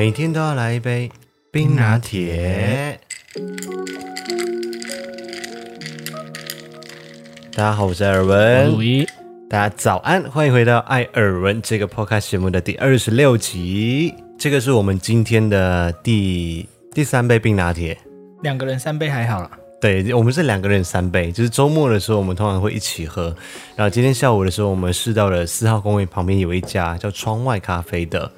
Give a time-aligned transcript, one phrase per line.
[0.00, 1.12] 每天都要来一杯
[1.50, 2.98] 冰拿铁。
[7.52, 9.06] 大家好，我是尔文。
[9.50, 14.14] 大家早安，欢迎回到艾尔文这个 podcast 节目的第二十六集。
[14.38, 17.94] 这个是我们今天的第第三杯冰拿铁。
[18.42, 19.50] 两个人三杯还好了。
[19.82, 23.24] 对，我们是两个人三杯，就是周末的时候我们通常会一起喝。
[23.76, 28.32] 然后今天下午的时候，我们试到了四号公园旁边有一家叫窗外咖啡的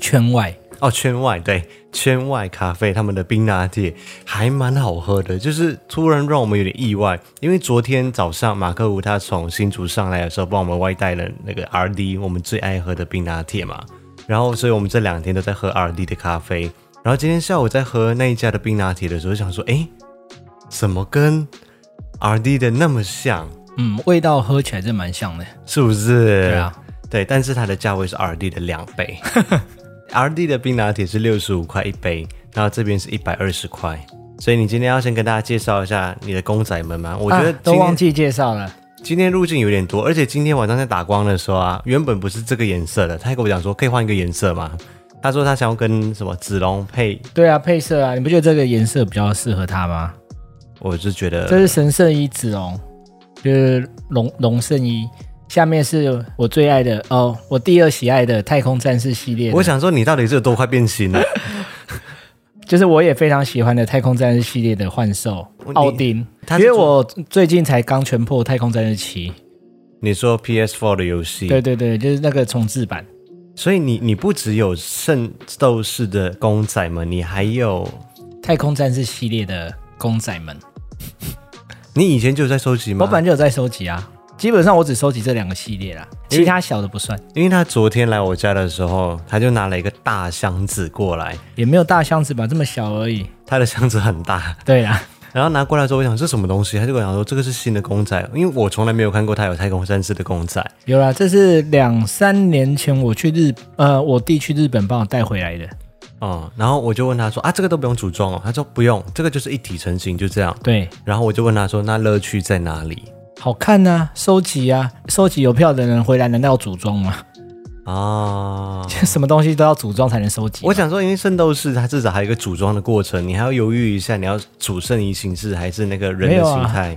[0.00, 3.94] 圈外哦，圈外对，圈外咖啡他们的冰拿铁
[4.26, 13.82] 还蛮好喝的，就是突然让我们有点意外，因为昨天早上马克吴他从新竹上来的时候，帮我们外带了那个 RD 我们最爱喝的冰拿铁嘛，
[14.26, 16.70] 然后所以我们这两天都在喝 RD 的咖啡，
[17.02, 19.88] 然后今天下午在喝那一家的冰拿铁的时候，想说哎。
[20.70, 21.46] 怎么跟
[22.20, 23.48] RD 的那么像？
[23.76, 26.50] 嗯，味道喝起来真蛮像的，是不是？
[26.50, 26.74] 对啊，
[27.08, 29.18] 对，但是它的价位是 RD 的两倍。
[30.12, 33.98] RD 的冰拿铁是六十五块一杯，然后这边是一百二十块。
[34.38, 37.16] 所以你今天要先跟大家介绍一下你的公仔们吗？
[37.18, 38.72] 我觉得、啊、都忘记介绍了。
[39.02, 44.72] 今天路径有点多，而且今天晚上在打光的时候啊，原本不是这个颜色的，他还跟我讲说可以换一个颜色吗？
[45.22, 47.14] 他说他想要跟什么紫龙配？
[47.32, 50.12] 对啊，配色啊，你不觉得这个颜色比较适合他吗？
[50.80, 52.78] 我是觉得这是神圣衣紫龙，
[53.42, 55.06] 就是龙龙圣衣，
[55.54, 59.52] 下面是我最爱的哦，我第二喜爱的太空战士系列。
[59.52, 61.22] 我想说，你到底是有多快变形了？
[62.66, 66.26] 就是我也非常喜欢的太空战士系列的幻兽奥丁，
[66.58, 69.32] 因为我最近才刚全破太空战士七。
[70.00, 71.46] 你说 PS4 的游戏？
[71.46, 73.06] 对对对，就是那个重置版。
[73.54, 77.88] 所以你你不只有圣斗士的公仔们，你还有
[78.42, 80.56] 太空战士系列的公仔们。
[81.94, 83.06] 你以前就有在收集吗？
[83.06, 87.18] 我本来就有在收集啊，基本上我只收集这两个系列啦，其他小的不算。
[87.34, 93.26] 因为他昨天来我家的时候，他就拿了一个大箱子过来，也没有大箱子吧，这么小而已。
[93.46, 95.00] 他的箱子很大，对呀。
[95.32, 96.78] 然后拿过来之后，我想这什么东西？
[96.78, 100.64] 他就跟我讲说这个是新的公仔，因为我从来没有看过他有太空战士的公仔。
[100.84, 105.64] 有啦，这是两三年前我去日，呃，我弟去日本帮我带回来的。
[106.20, 108.40] 哦、嗯，然后我就问他说啊，这个都不用组装哦？
[108.44, 110.56] 他说不用，这个就是一体成型，就这样。
[110.62, 110.88] 对。
[111.04, 113.02] 然后我就问他说，那乐趣在哪里？
[113.40, 117.14] 好看呐、啊，收集啊，收集邮票的人回来难道要组装吗？
[117.84, 120.60] 啊、哦， 什么东西都要组装才能收集。
[120.64, 126.96] 我想说，因为圣斗士它至少还有一个组装的过程，你还要犹豫一下，你要组圣衣形式还是那个人的形态、啊。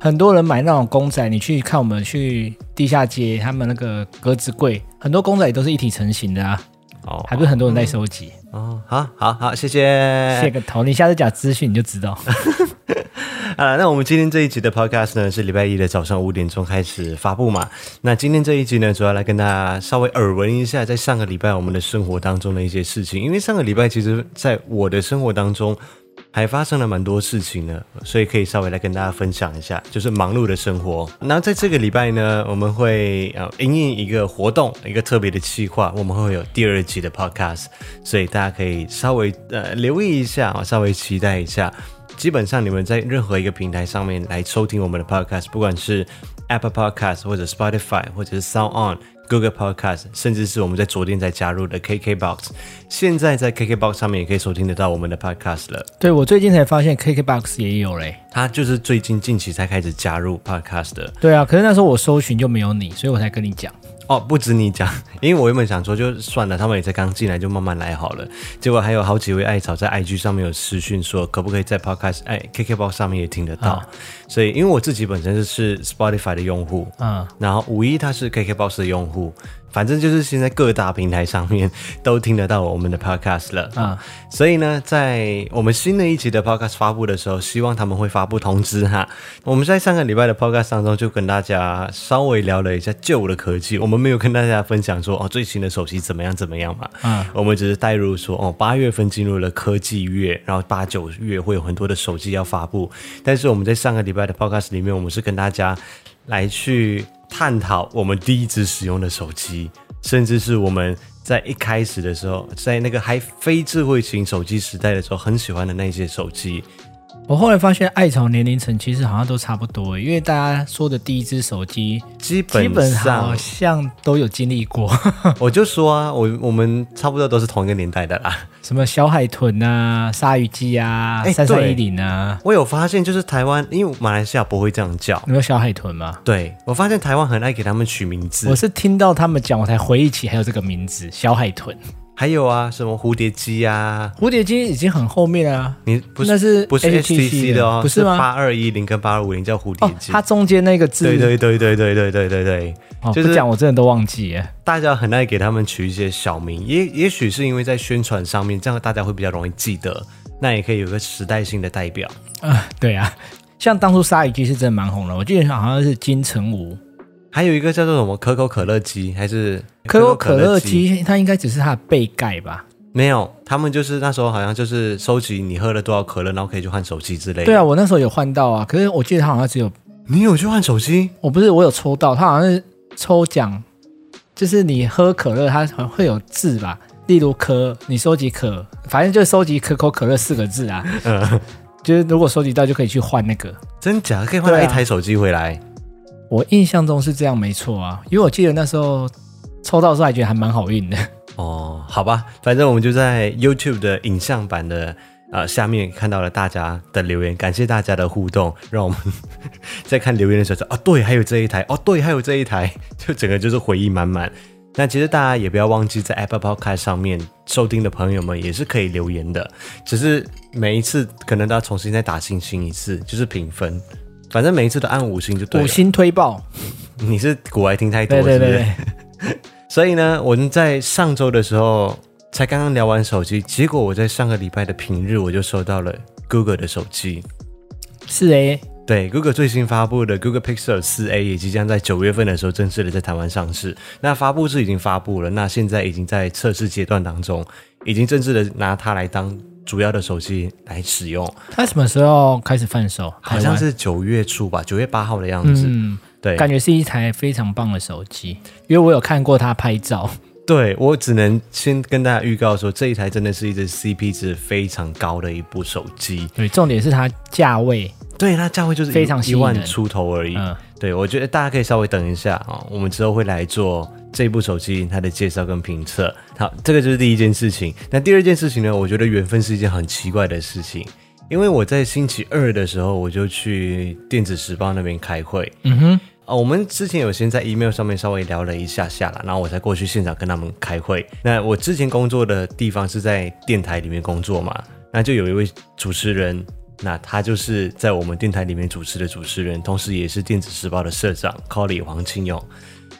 [0.00, 6.60] 很多人买那种公仔，你去看我们去地下街，他们那个格子柜，很多公仔也都是一体成型的啊。
[7.06, 8.32] 哦，还不是很多人在收集。
[8.52, 10.82] 哦，好，好，好，谢谢，谢个头。
[10.82, 12.18] 你下次讲资讯你就知道。
[13.56, 17.68] 啊，那我们今天这一集的 podcast 呢，是礼拜一的早上五点钟开始发布嘛？
[18.00, 23.22] 那今天这一集呢，主要来跟大家稍微耳闻一下，在上个礼拜我们的生活当中的一些事情。
[23.22, 25.76] 因为上个礼拜其实在我的生活当中。
[26.30, 31.08] 还发生了蛮多事情呢，所以可以稍微来跟大家分享一下，就是忙碌的生活。
[31.20, 37.66] 那在这个礼拜呢，我们会呃营运一个活动，一个特别的企划，我们会有第二集的 podcast，
[38.04, 41.72] 所以大家可以稍微呃留意一下，稍微期待一下。
[42.16, 46.06] 基本上你们在任何一个平台上面来收听我们的 podcast，不管是
[46.48, 48.98] Apple Podcast 或者 Spotify 或者是 Sound On。
[49.26, 52.50] Google Podcast，甚至是我们在昨天才加入的 KKBox，
[52.90, 55.82] 现在在 KKBox 上面也可以收听得到我们的 Podcast 了。
[55.98, 61.10] 对，我最近才发现 KKBox 也有嘞，它就是最近近期才开始加入 Podcast 的。
[61.18, 63.72] 对啊，可是那时候我搜寻就没有你，所以我才跟你讲。
[64.06, 64.88] 哦，不止你讲，
[65.20, 68.28] 因为我原本想说就算了，他们也才刚进来，就慢慢来好了。
[68.60, 73.82] 结果还有好几位艾草在 IG 上面有私讯说，可不可以在 Podcast 哎 KKBox 上面也听得到。
[74.34, 79.32] 所以因为我自己本身就是 Spotify 的用户，嗯、啊，然后五一他是 KKBox 的用户。
[79.70, 81.68] 反正就是现在各大平台上面
[82.00, 83.68] 都听得到我们的 podcast 了。
[83.74, 83.98] 嗯，
[84.30, 89.08] 所以呢，在我们新的一期的 podcast 发布的时候，希望他们会发布通知哈。
[89.42, 102.88] 我们在上个礼拜的 podcast 当中就跟大家稍微聊了一下旧的科技，我们没有跟大家分享说哦最新的手机怎么样怎么样嘛，嗯，我们只是带入说哦八月份进入了科技月，然后八九月会有很多的手机要发布，
[103.24, 105.76] 但是我们在上个礼拜的 podcast 里面，我们是跟大家
[106.26, 107.04] 来去。
[107.26, 109.68] 探讨我们第一次使用的手机，
[110.02, 116.62] 甚至是我们在一开始的时候，在那个还非智慧型手机时代的时候，很喜欢的那些手机。
[117.26, 124.92] 我后来发现，艾草年龄层其实好像都差不多，因为大家说的第一只手机，基本上好像都有经历过。
[125.38, 128.36] 我就说啊，我我们差不多都是同一个年代的啦。
[128.62, 132.38] 什么小海豚啊，鲨鱼机啊，三三一零啊。
[132.44, 135.22] 我有发现，就是台湾，因为马来西亚不会这样叫。
[135.26, 136.18] 你有小海豚吗？
[136.24, 138.50] 对，我发现台湾很爱给他们取名字。
[138.50, 141.74] 我是听到他们讲，我才回忆起还有这个名字，小海豚。
[142.16, 144.12] 还有啊，什么蝴蝶机啊？
[144.18, 145.76] 蝴蝶机已经很后面了啊。
[145.84, 147.80] 你不是那是不是 HTC 的哦？
[147.82, 148.16] 不是吗？
[148.16, 150.12] 八二一零跟八二五零叫蝴蝶机。
[150.12, 151.04] 它中间那个字。
[151.04, 152.74] 对对对对对对对对对。
[153.02, 154.48] 哦，就是讲我真的都忘记耶。
[154.62, 160.06] 大家很爱给他们取一些小名，也也许是因为在宣传上面，这样大家会比较容易记得。
[160.40, 162.08] 那也可以有个时代性的代表。
[162.40, 163.12] 啊，对啊，
[163.58, 166.78] 像当初鲨鱼机是真的蛮红的，我记得好像是金城武。
[167.34, 171.02] 还有一个叫做什么可口可乐机，还是可口可乐机？
[171.04, 172.64] 它应该只是它的背盖吧？
[172.92, 177.46] 没有，他们就是那时候好像就是收集你喝了多少可乐，然后可以去换手机之类的。
[177.46, 179.68] 对啊，我那时候有换到啊，可是我记得它好像只有
[180.06, 181.10] 你有去换手机？
[181.20, 182.62] 我不是，我有抽到，它好像是
[182.94, 183.60] 抽奖，
[184.32, 186.78] 就是你喝可乐，它会有字吧？
[187.08, 190.84] 例如可，你收集可，反正就收集可口可乐四个字啊。
[191.02, 191.40] 嗯，
[191.82, 193.52] 就是如果收集到就可以去换那个。
[193.80, 194.24] 真假？
[194.24, 195.60] 可以换到一台手机回来？
[196.28, 199.08] 我印象中是这样，没错啊，因为我记得那时候
[199.62, 200.96] 抽到的时候还觉得还蛮好运的。
[201.36, 204.94] 哦，好吧，反正我们就在 YouTube 的影像版的
[205.32, 208.98] 呃下面看到了大家的留言，感谢大家的互动，让我们
[209.84, 214.30] 在看留言的时候说，哦，对，还有这一台，哦，对，还有这一台， 就整个就是回忆满满。
[214.76, 219.48] 那其实大家也不要忘记，在 Apple Podcast 上面收听的朋友们也是可以留言的，
[219.86, 223.80] 只是每一次可能都要重新再打星星一次，就是评分。
[224.34, 225.64] 反正每一次都按五星就对了。
[225.64, 226.44] 五星推爆，
[226.98, 228.66] 你是古玩听太多，对对对，
[229.20, 229.38] 对，
[229.70, 231.96] 所以呢，我们在上周的时候
[232.32, 235.94] 才刚刚聊完手机，结果我在上个礼拜的平日我就收到了
[236.28, 237.22] Google 的手机。
[238.08, 243.76] 是诶，对，Google 最新发布的 Google Pixel 四 A 也即将在九月份的时候正式的在台湾上市。
[244.00, 247.46] 那发布是已经发布了，那现在已经在测试阶段当中，
[247.84, 249.32] 已经正式的拿它来当。
[249.64, 253.12] 主要的手机来使用，它什么时候开始贩售？
[253.20, 255.64] 好像是九月初吧，九月八号的样子。
[255.66, 260.08] 嗯，对，感觉是一台非常棒的手机，因为我有看过它拍照。
[260.46, 266.28] 对，我只能先跟大家预告说，这一台真的是一只 CP 值非常高的一部手机。
[266.34, 270.36] 对，重点是它价位，对，它价位就是非常一万出头而已。
[270.36, 273.90] 嗯，对，我觉得大家可以稍微等一下啊，我们之后会来做。
[274.12, 277.74] 这部手机它的介绍跟评测，好，这个就是第一件事情。
[277.90, 278.76] 那第二件事情呢？
[278.76, 280.86] 我觉得缘分是一件很奇怪的事情，
[281.28, 285.52] 因为我在星期二的时候我就去电子时报那边开会。
[285.64, 291.04] 嗯哼，啊，我们之前有先在 email 上面稍微聊了一下下啦，然后我才过去现场跟他们开会。
[291.20, 295.44] 那我之前工作的地方是在电台里面工作嘛，那就有一位
[295.76, 296.46] 主持人，
[296.80, 302.42] 那他就是在我们电台里面主持的主持人，同时也是电子时报的社长 Colly 黄清勇。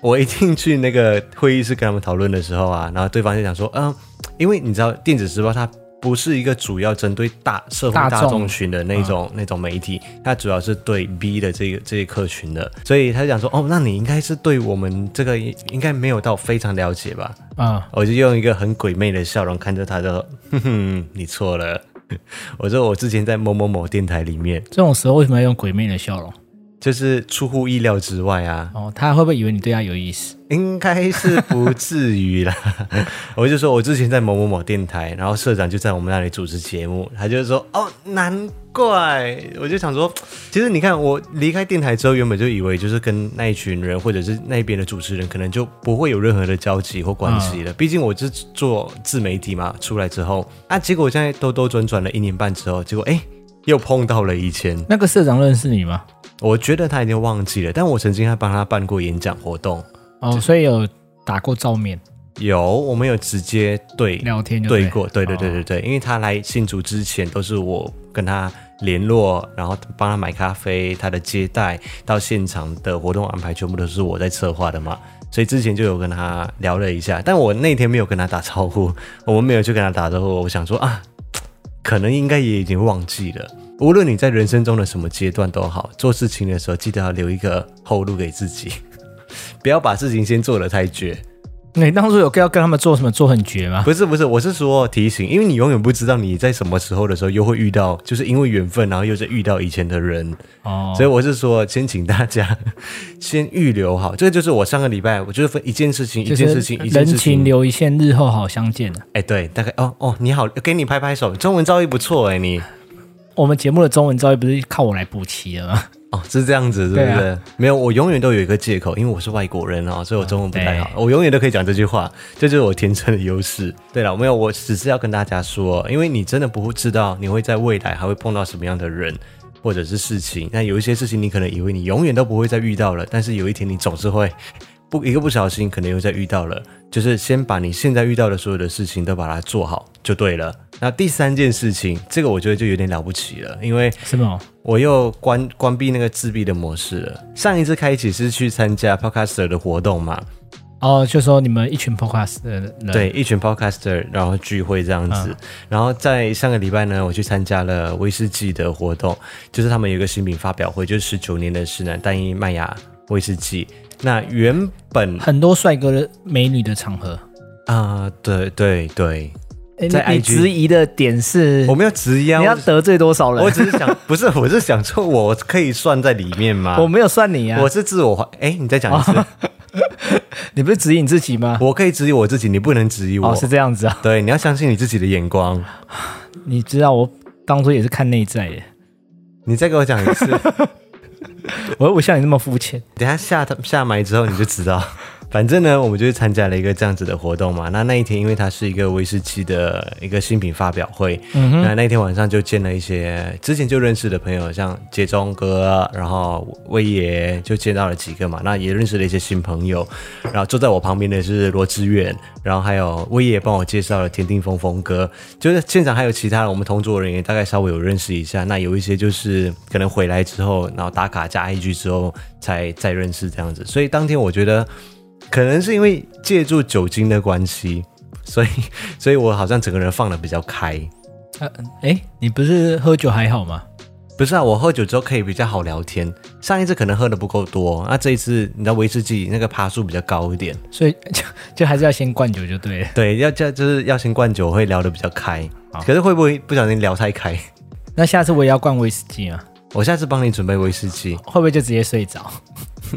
[0.00, 3.94] 我一进去那个会议室跟他们讨论的时候啊，然后对方就讲说，嗯，
[4.38, 5.67] 因为你知道电子时报它
[5.99, 17.35] 不是一个主要针对大社会大众群的那种那种媒体，它主要是对 B 的这个这一客群的，所以他就讲说，哦，那你应该是对我们这个应该没有到非常了解吧？
[17.56, 21.81] 啊，我就用一个很鬼魅的笑容看着他，就说，哼哼，你错了。
[22.59, 26.33] 我说我之前在某某某电台里面，这种时候为什么要用鬼魅的笑容？
[26.81, 28.71] 就是出乎意料之外啊！
[28.75, 30.37] 哦，他会不会以为你对他有意思？
[30.55, 32.55] 应该是不至于啦。
[33.35, 39.37] 我就说我之前在某某某电台，然后社长就在我们那里主持节目，他就说哦，难怪。
[39.61, 40.12] 我就想说，
[40.51, 47.73] 其实你看，我离开电台之后，原本就以为就是跟那一群人或者是那边的主持人，可能就不会有任何的交集或关系了。
[47.73, 53.20] 嗯、毕竟我是做自媒体嘛，出来之后啊，结果我现在兜兜转转了一年半之后，结果哎，
[53.65, 56.03] 又碰到了以前那个社长认识你吗？
[56.41, 59.82] 我觉得他已经忘记了，但我曾经还帮他办过演讲活动
[60.21, 60.89] 哦，所以有
[61.25, 62.01] 打过照面，
[62.39, 74.99] 有，我们有直接对聊天对，对过，对对对对对，哦、因为他来新竹之前都是我跟他联络，然后帮他买咖啡，他的接待到现场的活动安排全部都是我在策划的嘛，
[75.31, 78.93] 所以之前就有跟他聊了一下，但我那天没有跟他打招呼，
[79.25, 81.03] 我们没有去跟他打招呼，我想说啊，
[81.83, 83.47] 可能应该也已经忘记了。
[83.81, 88.73] 无论你在人生中的什么阶段都好，做事情的时候记得要留一个后路给自己，
[89.65, 91.17] 不要把事情先做得太绝。
[91.73, 93.83] 你当初有要跟他们做什么做很绝吗？
[93.83, 100.93] 不是不是，我是说提醒，因为你永远不知道你在什么时候的时候又会遇到，就是因为缘分，然后又是遇到以前的人哦。
[100.94, 102.56] 所以我是说，先请大家
[103.19, 109.01] 先预留好，这个就是我上个礼拜，我就是分一件事情，一件事情，一件事情，人情留一线，日后好相见的。
[109.15, 112.61] 哎，对，大概哦哦，你好，给你拍拍手，中文造诣不错哎，你。
[113.35, 115.83] 我们节目的中文造诣不是靠我来补齐的吗？
[116.15, 117.03] 哦，是这样子，是不是？
[117.03, 120.91] 啊、没有，我永远都有一个借口，因为我是外国人啊，所以我中文不太好。
[120.94, 123.75] 哦、我永远都可以讲这句话，这就是我天生的优势。
[123.93, 129.13] 对了，没有，我只是要跟大家说，因为你真的不会知道你会在未来还会碰到什么样的人
[129.61, 130.49] 或者是事情。
[130.53, 134.31] 那有一些事情你可能以为你永远都不会再遇到了，但是有一天你总是会。
[134.91, 136.63] 不一个不小心，可能又再遇到了。
[136.89, 140.55] 就是先把你现在遇到的所有的事情都把它做好就对了。
[140.84, 144.38] 那第三件事情，这个我觉得就有点了不起了，因为什么？
[144.60, 147.24] 我又关关闭那个自闭的模式了。
[147.34, 150.22] 上一次开启是去参加 Podcaster 的活动嘛？
[150.81, 155.31] 哦，就说你们一群 Podcaster，对，一群 Podcaster，然后聚会这样子。
[155.31, 155.36] 嗯、
[155.70, 159.17] 然后在上个礼拜呢，我去参加了威士忌的活动，
[159.50, 162.76] 就是他们有一个新品发表会，就是十九年的是呢单一麦芽
[163.08, 163.67] 威士忌。
[164.03, 167.19] 那原本很多帅哥的美女的场合
[167.69, 169.32] 啊，对对对，
[169.91, 173.45] 在你质疑的点是，我没有质疑啊，你要得罪多少人？
[173.45, 176.79] 我只是想， 不是，我是想说，我可以算在里面吗？
[176.81, 179.27] 我没有算你啊，我是自我，哎，你再讲一次，哦、
[180.55, 181.59] 你不是质疑你自己吗？
[181.61, 183.99] 我可以质疑我自己，你不能质疑我，哦，是这样子啊？
[184.01, 185.63] 对，你要相信你自己的眼光。
[186.47, 187.11] 你知道我
[187.45, 188.65] 当初也是看内在耶，
[189.45, 190.41] 你再给我讲一次。
[191.79, 192.83] 我又不像你那么肤浅。
[192.95, 194.83] 等下下下埋之后你就知道。
[195.34, 197.69] 反正呢，我们就是参加了一个这样子的活动嘛。
[197.70, 208.41] 那那一天，因为它是一个威士忌的一个新品发表会，嗯，那那天晚上就见了一些之前就认识的朋友，像杰忠哥，然后威爷就见到了几个嘛。
[208.44, 209.84] 那也认识了一些新朋友。
[210.22, 212.14] 然后坐在我旁边的是罗志远，
[212.44, 215.10] 然后还有威爷帮我介绍了田定峰峰哥。
[215.41, 218.44] 就是现场还有其他的我们同桌人员，大概稍微有认识一下。
[218.44, 223.64] 那有一些就是可能回来之后，然后打卡加 IG 之后才再认识这样子。
[223.64, 224.64] 所以当天我觉得。
[225.31, 227.85] 可能是因为借助酒精的关系，
[228.25, 228.49] 所以，
[228.99, 230.81] 所以我好像整个人放的比较开。
[231.41, 231.51] 呃，
[231.83, 233.63] 哎，你不是喝酒还好吗？
[234.17, 236.13] 不是啊，我喝酒之后可以比较好聊天。
[236.41, 241.25] 上一次可能喝的不够多，那这一次你知道威士忌那个趴数比较高一点，所以就
[241.57, 242.89] 就还是要先灌酒就对了。
[242.95, 245.49] 对，要就就是要先灌酒，会聊得比较开。
[245.85, 247.37] 可是会不会不小心聊太开？
[247.97, 249.45] 那下次我也要灌威士忌啊。
[249.73, 252.31] 我下次帮你准备威士忌，会不会就直接睡着？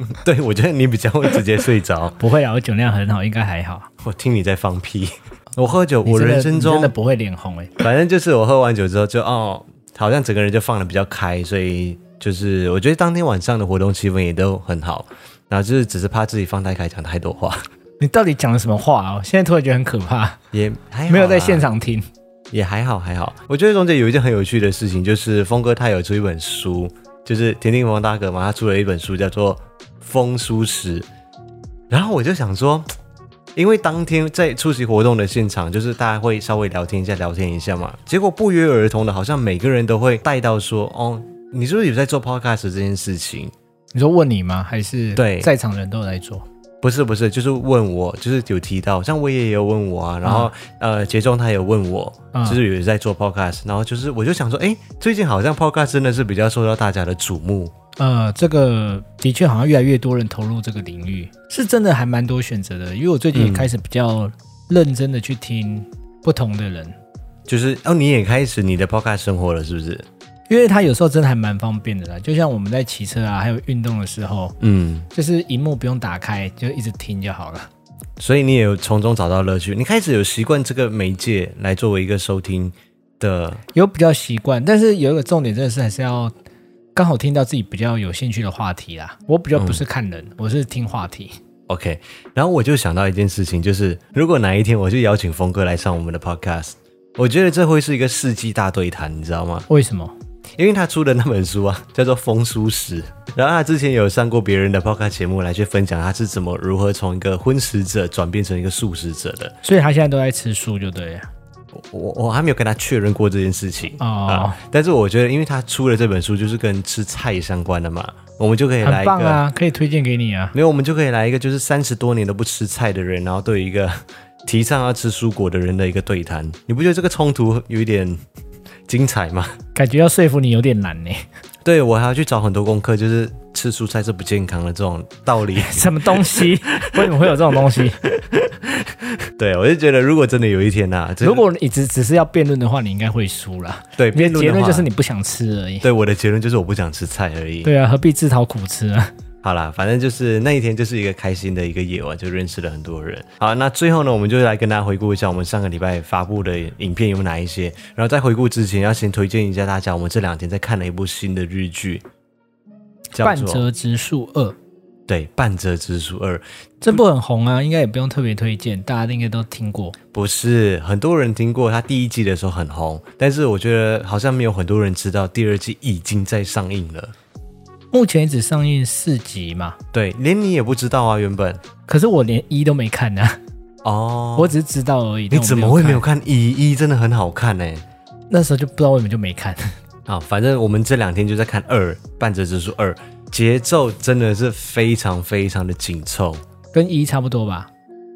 [0.25, 2.09] 对，我觉得你比较会直接睡着。
[2.19, 3.81] 不会啊，我酒量很好，应该还好。
[4.03, 5.09] 我听你在放屁。
[5.57, 7.67] 我喝酒，我人生中真的不会脸红哎。
[7.79, 9.65] 反正就是我喝完酒之后就哦，
[9.97, 15.05] 好像整个人就放的比较开，所以就是我觉得当天晚上的活动气氛也都很好。
[15.49, 17.57] 然后就是只是怕自己放太开，讲太多话。
[17.99, 19.21] 你到底讲了什么话啊？
[19.23, 20.29] 现在突然觉得很可怕。
[20.51, 22.03] 也还没有在现场听。
[22.51, 23.33] 也还好，还好。
[23.47, 26.87] 我觉得中间有一件很有趣的事情，就是峰哥他有出一本书，
[27.27, 29.53] 就是田定王大哥嘛，他出了一本书叫做
[29.99, 31.01] 《风书史》。
[31.89, 32.81] 然后我就想说，
[33.53, 37.93] 因为当天在出席活动的现场，就是大家会稍微聊天一下，聊天一下嘛。
[38.05, 43.51] 结果不约而同的，好像每个人都会带到说：“哦，你是不是有在做 podcast 这件事情？”
[43.91, 44.63] 你说问你吗？
[44.63, 46.41] 还是对在场人都有在做？
[46.79, 57.67] 不是不是，就是问我，就是有提到，像我也有问我啊，然后、嗯、呃，杰忠他也有问我，嗯、就是有在做 podcast，然后就是我就想说，哎，最近好像 podcast 真的是比较受到大家的瞩目，
[57.97, 64.31] 呃，这个的确好像越来越多人投入这个领域，是真的还蛮多选择的，因为我最近也开始比较
[64.69, 65.83] 认真的去听
[66.21, 66.93] 不同的人，嗯、
[67.43, 69.99] 就是哦，你也开始你的 podcast 生活了，是不是？
[70.49, 77.69] 因为它有时候真的还蛮方便的啦，就像我们在骑车啊，还有运动的时候，嗯，就是荧幕不用打开，就一直听就好了。
[78.19, 82.71] 所以你也有从中找到乐趣，你开始有习惯这个媒介来作为一个收听
[83.19, 86.31] 的，有比较习惯，但是有一个重点真的是还是要
[86.93, 89.17] 刚好听到自己比较有兴趣的话题啦。
[89.27, 91.29] 我比较不是看人，嗯、我是听话题。
[91.67, 91.99] OK，
[92.33, 96.71] 然后我就想到一件事情，就是如果哪一天我就邀请峰哥来上我们的 Podcast，
[97.17, 99.61] 我觉得这会是一个世纪大对谈，你知道吗？
[99.67, 100.09] 为什么？
[100.57, 103.01] 因为他出的那本书啊， 叫做《风书史》，
[103.35, 111.21] 然后他之前有上过别人的 podcast 节目来去分享他是怎么如何从一个荤食者转变成一个素食者的，所以他现在都在吃素，就对了。
[111.91, 118.03] 我我还没有跟他确认过这件事情啊、哦，但是我觉得，因为他出了这本书，就是跟吃菜相关的嘛，
[118.39, 120.49] 我们就可以来一个棒啊，可以推荐给你啊。
[120.55, 123.87] 没有，我们就可以来一个就是三十多年都不吃菜的人，然后对一个
[124.47, 128.17] 提倡要吃蔬果的人的一个对谈，你不觉得这个冲突有一点？
[128.87, 129.45] 精彩吗？
[129.73, 131.11] 感觉要说服你有点难呢。
[131.63, 135.59] 对，我还要去找很多功课，就是吃蔬菜是不健康的这种道理。
[135.69, 136.51] 什么东西？
[136.95, 137.91] 为什么会有这种东西？
[139.37, 143.83] 对，我就觉得，如果真的有一天呐、啊，如果你只只是要辩论的话，你应该会输了。
[143.95, 145.77] 对，辩论结论就是你不想吃而已。
[145.79, 147.61] 对，我的结论就是我不想吃菜而已。
[147.63, 149.11] 对啊，何必自讨苦吃啊？
[149.47, 153.23] 好啦，反正就是那一天就是一个开心的一个夜晚，就认识了很多人。
[153.39, 157.73] 好，那最后呢，我们就来跟大家回顾一下我们上个礼拜发布的影片有哪一些。
[157.95, 162.01] 然后在回顾之前，要先推荐一下大家，我们这两天在看了一部新的日剧，
[163.13, 164.43] 叫做《半泽直树二》。
[165.07, 166.37] 对，《半泽直树二》
[166.81, 169.93] 这部很红啊，应该也不用特别推荐，大家应该都听过。
[170.11, 177.09] 不是，很多人听过，它第一季的时候很红，但是我觉得好像没有很多人知道第二季已经在上映了。
[177.91, 179.73] 目前只上映四集嘛？
[179.91, 181.57] 对，连你也不知道啊，原本。
[181.85, 183.39] 可是我连一都没看呢、啊。
[183.83, 185.29] 哦，我只是知道而已。
[185.31, 186.49] 你怎么会没有看一？
[186.51, 187.65] 一真的很好看呢。
[188.29, 189.55] 那时候就不知道为什么就没看。
[190.05, 192.93] 好，反正我们这两天就在看二《半泽直树二》，
[193.31, 196.35] 节奏真的是非常非常的紧凑，
[196.73, 197.67] 跟一差不多吧？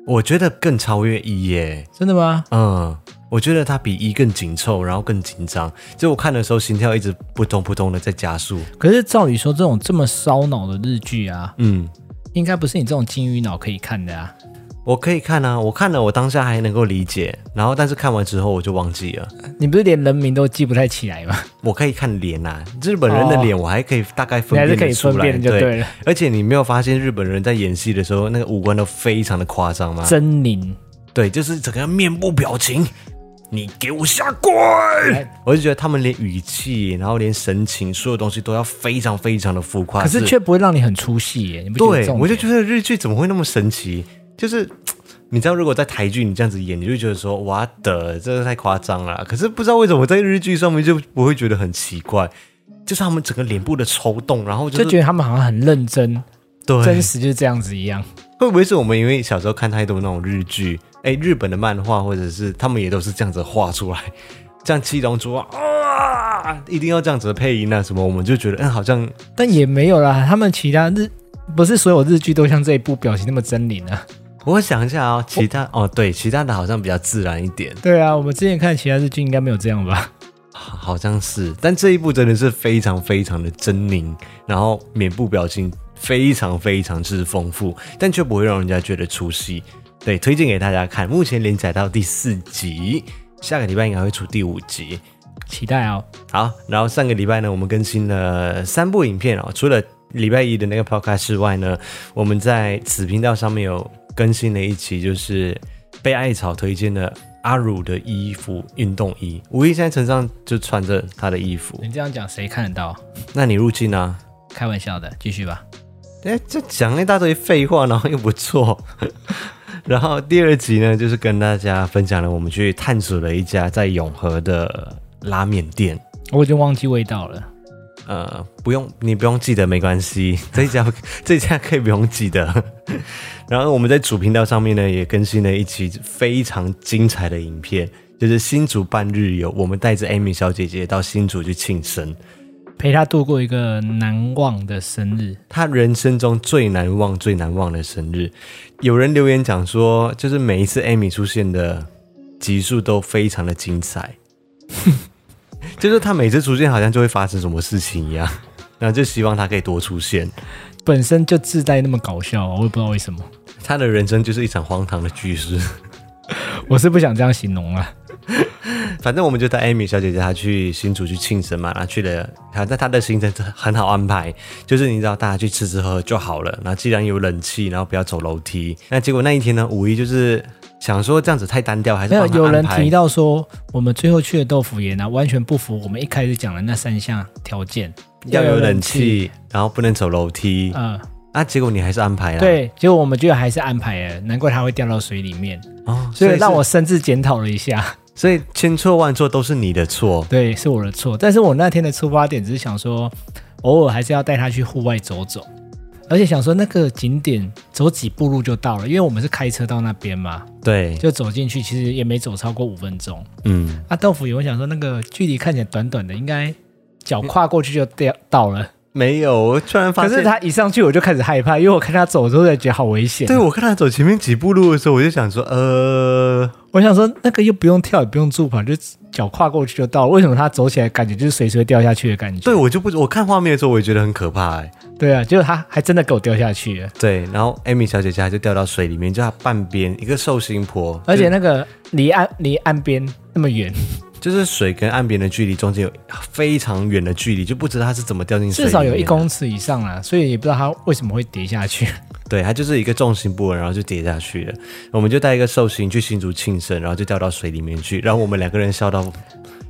[0.06, 1.88] 我觉得更超越一耶。
[1.98, 2.44] 真的吗？
[2.52, 2.98] 嗯。
[3.32, 5.72] 我觉得它比一更紧凑，然后更紧张。
[5.96, 8.60] 就我看的时候，心跳一直扑通扑通的在加速。
[8.78, 11.88] 可是照理说，这种这么烧脑的日剧啊，嗯，
[12.34, 14.36] 应该不是你这种金鱼脑可以看的啊。
[14.84, 19.26] 我可以看啊，我看了，我当下还能够理解，然后但是看完之后我就忘记了。
[19.58, 21.38] 你不是连人名都记不太起来吗？
[21.62, 25.88] 我可以看脸啊，日本人的脸我还可以大概分辨得出来，哦、可以分辨就对了。
[26.06, 30.04] 而且你没有发现日本人在演戏的时候，那个五官都非常的夸张吗？
[30.06, 30.74] 狰狞。
[31.14, 32.86] 对，就是整个面部表情。
[33.54, 34.50] 你给我下跪！
[35.46, 41.62] 我就觉得他们连语气，然后连神情，所有东西都要非常非常的浮夸，可是却不会让你很出戏耶。
[41.62, 42.06] 你不觉得？
[42.06, 44.06] 对，我就觉得日剧怎么会那么神奇？
[44.38, 44.68] 就是
[45.30, 49.24] 你知道，如果在台剧你这样子演，你就觉得说哇的，这个太夸张了。
[49.28, 52.30] 可是不知道为什么在日剧上面就不会觉得很奇怪，
[52.86, 56.24] 就是他们整个脸部的抽动，然后、就是、就觉得他们好像很认真，
[56.66, 58.02] 对，真实就是这样子一样。
[58.40, 60.80] 会不会是我们因为小时候看太多那种日剧？
[61.04, 64.00] 哎，日本的漫画或者是他们也都是这样子画出来，
[64.64, 65.46] 像七龙珠啊，
[66.44, 71.10] 啊，一定要这样子的配音啊什么，我们就觉得嗯好像，但也没有啦，他们其他日
[71.56, 74.06] 不是所有日剧都像这一部表情那么狰狞啊。
[74.44, 77.76] 我想一下哦，其他哦对，其他的好像比较自然一点。
[77.82, 80.12] 对啊，我们之前看其他日剧应该没有这样吧？
[80.54, 84.16] 好像是，但这一部真的是非常非常的狰狞，
[84.46, 89.64] 然后面部表情非常非常之丰富，但却不会让人家觉得出戏。
[90.04, 91.08] 对，推荐给大家看。
[91.08, 93.04] 目前连载到第四集，
[93.40, 95.00] 下个礼拜应该会出第五集，
[95.48, 96.04] 期待哦。
[96.32, 99.52] 好，然后上个礼拜呢，我们更新了三部影片哦。
[99.54, 101.78] 除了礼拜一的那个 podcast 之外呢，
[102.16, 105.56] 我们在此频道上面有更新了一期，就是
[106.02, 109.40] 被艾草推荐的阿鲁的衣服运动衣。
[109.52, 113.00] 五一现在身上就穿着他的衣服，你这样讲谁看得到？
[113.34, 114.18] 那你入镜啊？
[114.50, 115.64] 开玩笑的，继续吧。
[116.24, 118.84] 哎，这讲一大堆废话，然后又不错。
[119.92, 126.00] 然后第二集呢，就是跟大家分享了我们去探索了一家在永和的拉面店。
[126.32, 127.44] 我已经忘记味道了。
[128.08, 130.94] 呃，不用，你不用记得没关系， 这一家
[131.26, 132.64] 这一家可以不用记得。
[133.50, 142.16] 然后我们在主频道上面呢，也更新了一期非常精彩的影片，就是新竹半日游，我们带着 Amy 小姐姐到新竹去庆生。
[142.78, 148.32] 陪她度过一个难忘的生日，她人生中最难忘、最难忘的生日。
[148.82, 151.86] 有人留言讲说，就是每一次艾米出现的
[152.40, 154.16] 集数都非常的精彩，
[155.78, 158.28] 就是他每次出现好像就会发生什么事情一样，
[158.80, 160.28] 然后就希望他可以多出现。
[160.84, 163.24] 本身就自带那么搞笑，我也不知道为什么。
[163.64, 165.62] 他的人生就是一场荒唐的巨事，
[166.68, 167.94] 我是不想这样形容啊。
[169.02, 174.34] 反正我们就带艾米小姐姐她去新竹去庆生嘛，然后去了，好在她的行程很好安排，
[174.66, 176.52] 就是你知道大家去吃吃喝喝就好了。
[176.64, 178.78] 然后既然有冷气，然后不要走楼梯。
[178.90, 180.44] 那结果那一天呢，五一就是
[180.80, 187.94] 想说这样子太单调，还是没有有人提到说我们最后去的豆腐岩呢，完全不符我们一开始讲的那三项条件，
[188.28, 190.72] 要有冷气，然后不能走楼梯。
[190.76, 191.00] 嗯，
[191.34, 192.40] 啊，结果你还是安排了。
[192.40, 195.60] 对，结果我们就还是安排了，难怪它会掉到水里面。
[195.86, 197.96] 哦，所以让我深自检讨了一下。
[198.14, 201.18] 所以千错万错都是你的错，对，是我的错。
[201.18, 203.12] 但是我那天的出发点只是想说，
[203.62, 205.46] 偶尔还是要带他去户外走走，
[206.10, 210.44] 而且想说那个景点走几步路就到了，因为我们是开车到那边嘛。
[210.62, 213.24] 对，就走进去，其实也没走超过五分钟。
[213.46, 216.54] 嗯，啊，豆腐有我想说那个距离看起来短短的，应该
[217.04, 218.70] 脚跨过去就掉到了。
[218.94, 223.26] 没有，我突然发现，可是他一上去我就开始害怕，因为我看他走的时候，就觉得好危险。
[223.26, 228.74] 对，我看他走前面几步路的时候，我就想说，呃，我想说那个又不用跳，也不用助跑，就
[229.12, 230.08] 脚跨过去就到了。
[230.08, 232.40] 为什么他走起来感觉就是随时会掉下去的感觉？
[232.42, 234.72] 对，我就不，我看画面的时候，我也觉得很可怕，哎。
[234.98, 236.90] 对啊，结果他还真的给我掉下去了。
[237.00, 243.74] 对，然后艾米小姐姐就掉到水里面，就她半边一个寿星婆，而且那个离岸离岸边那么远。
[244.22, 245.92] 就是水跟岸边的距离中间有
[246.30, 248.64] 非常远的距离，就不知道它是怎么掉进去。
[248.64, 251.88] 至少有一公尺以上啦，所以也不知道它为什么会跌下去。
[252.32, 254.54] 对，它就是一个重心不稳，然后就跌下去了。
[254.92, 259.12] 我们就带一个寿星去新竹庆生，然后就掉到水里面去，然后我们两个人笑到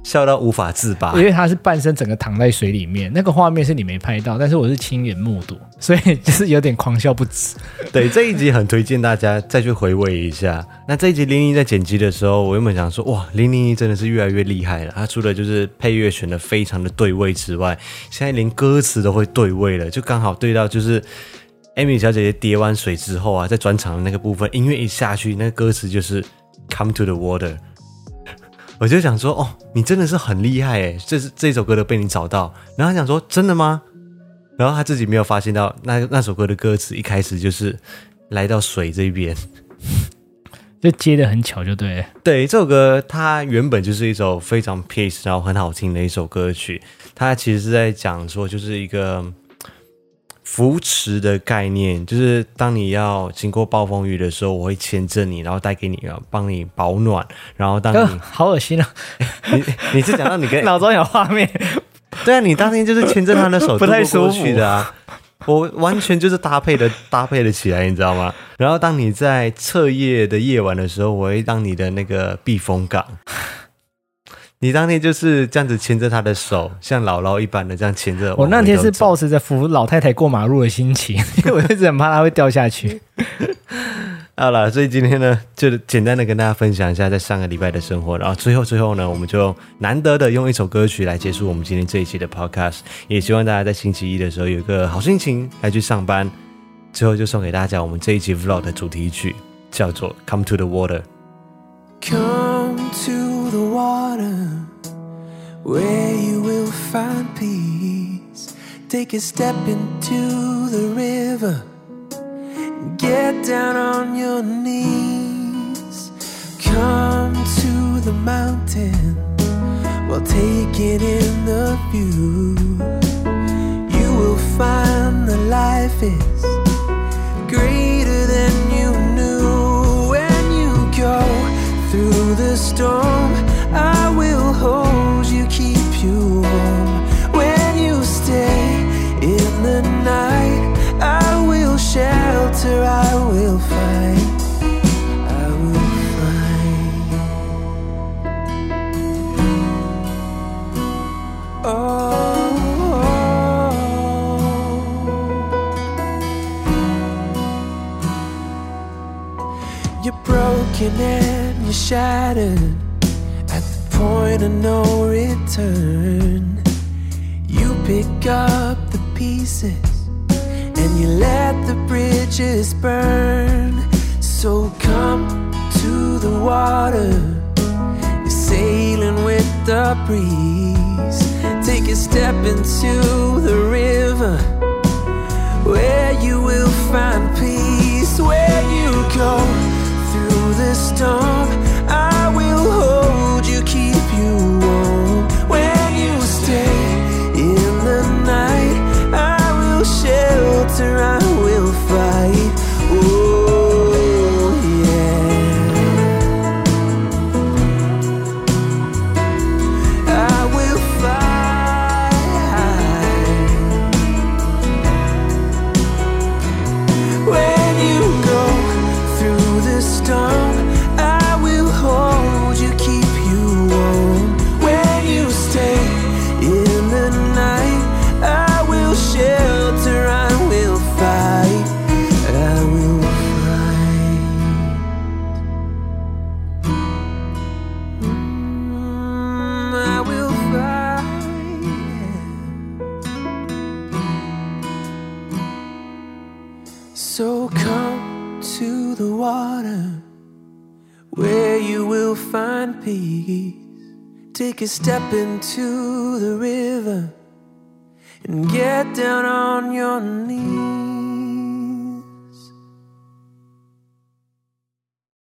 [0.03, 7.55] 笑到无法自拔，因为他是半身整个躺在水里面，那个画面是你没拍到，但是我是亲眼目睹，所以 就是有点狂笑不止。
[7.91, 10.63] 对，这一集很推荐大家再去回味一下。
[10.87, 14.93] 那这一集零零在剪辑的时候，我原本想说，哇，零零一真的是越来越厉害了。
[14.95, 17.75] 他除了就是配乐选的非常的对位之外，
[18.11, 21.01] 现在连歌词都会对位了，就刚好对到就是
[21.75, 26.23] Amy 小姐姐跌完水之后啊，在转场的那个部分，音乐一下去，那个歌词就是
[26.69, 27.57] Come to the water。
[28.77, 32.53] 我就想说，哦，你真的是很厉害诶，这是这首歌都被你找到。
[32.77, 33.81] 然后他想说，真的吗？
[34.57, 37.79] 然后他自己没有发现到，那那首歌的歌词一开始就是
[38.29, 39.33] 来到水这边，
[40.81, 42.05] 就接的很巧，就对。
[42.21, 46.81] 对，这首歌它原本就是一首非常 peace，然后很好听的一首歌曲。
[47.15, 49.25] 它其实是在讲说，就是一个。
[50.53, 55.97] 扶持的概念，就是当你要经过暴风雨的时候，我会牵着你，然后带给你，
[56.29, 57.25] 帮你保暖。
[57.55, 58.89] 然后当你、呃、好恶心啊！
[59.53, 61.49] 你你是讲到你跟 脑中有画面？
[62.25, 64.93] 对啊，你当天就是牵着他的手 不太舒服的啊。
[65.45, 68.33] 我完全就是搭配的搭配的起来，你知道吗？
[68.57, 73.05] 然后当你在彻夜的夜晚的时候，我会当你的那个避风港。
[74.63, 78.35] 你当天就是这样子牵着他的手，像姥姥一般的这样牵着。
[78.35, 83.01] 我那天是抱持着扶老太太过马路的心情， 因为我一直很怕她会掉下去。
[84.37, 88.15] 好了，所以今天呢，就简单的跟大家分享一下在上个礼拜的生活。
[88.19, 92.81] 然后最后最后呢，我们就难得的用一首歌曲来结束我们今天这一期的 Podcast。
[93.07, 96.29] 也希望大家在星期一的时候有一个好心情来去上班。
[96.93, 99.35] 最后就送给大家我们这一期 Vlog 的主题曲，
[99.71, 101.01] 叫做《Come to the Water》。
[102.03, 103.20] Come to the water,
[105.63, 108.55] where you will find peace.
[108.89, 111.63] Take a step into the river,
[112.97, 116.11] get down on your knees.
[116.59, 119.15] Come to the mountain
[120.07, 122.55] while taking in the view.
[123.97, 126.41] You will find the life is
[127.47, 128.00] greater
[169.69, 173.81] and you let the bridges burn.
[174.21, 177.11] So come to the water,
[178.21, 181.19] you're sailing with the breeze.
[181.65, 184.37] Take a step into the river
[185.63, 188.19] where you will find peace.
[188.19, 189.37] Where you go
[190.11, 191.49] through the storm,
[254.61, 257.11] Take a step into the river
[258.25, 261.00] and get down on your knees.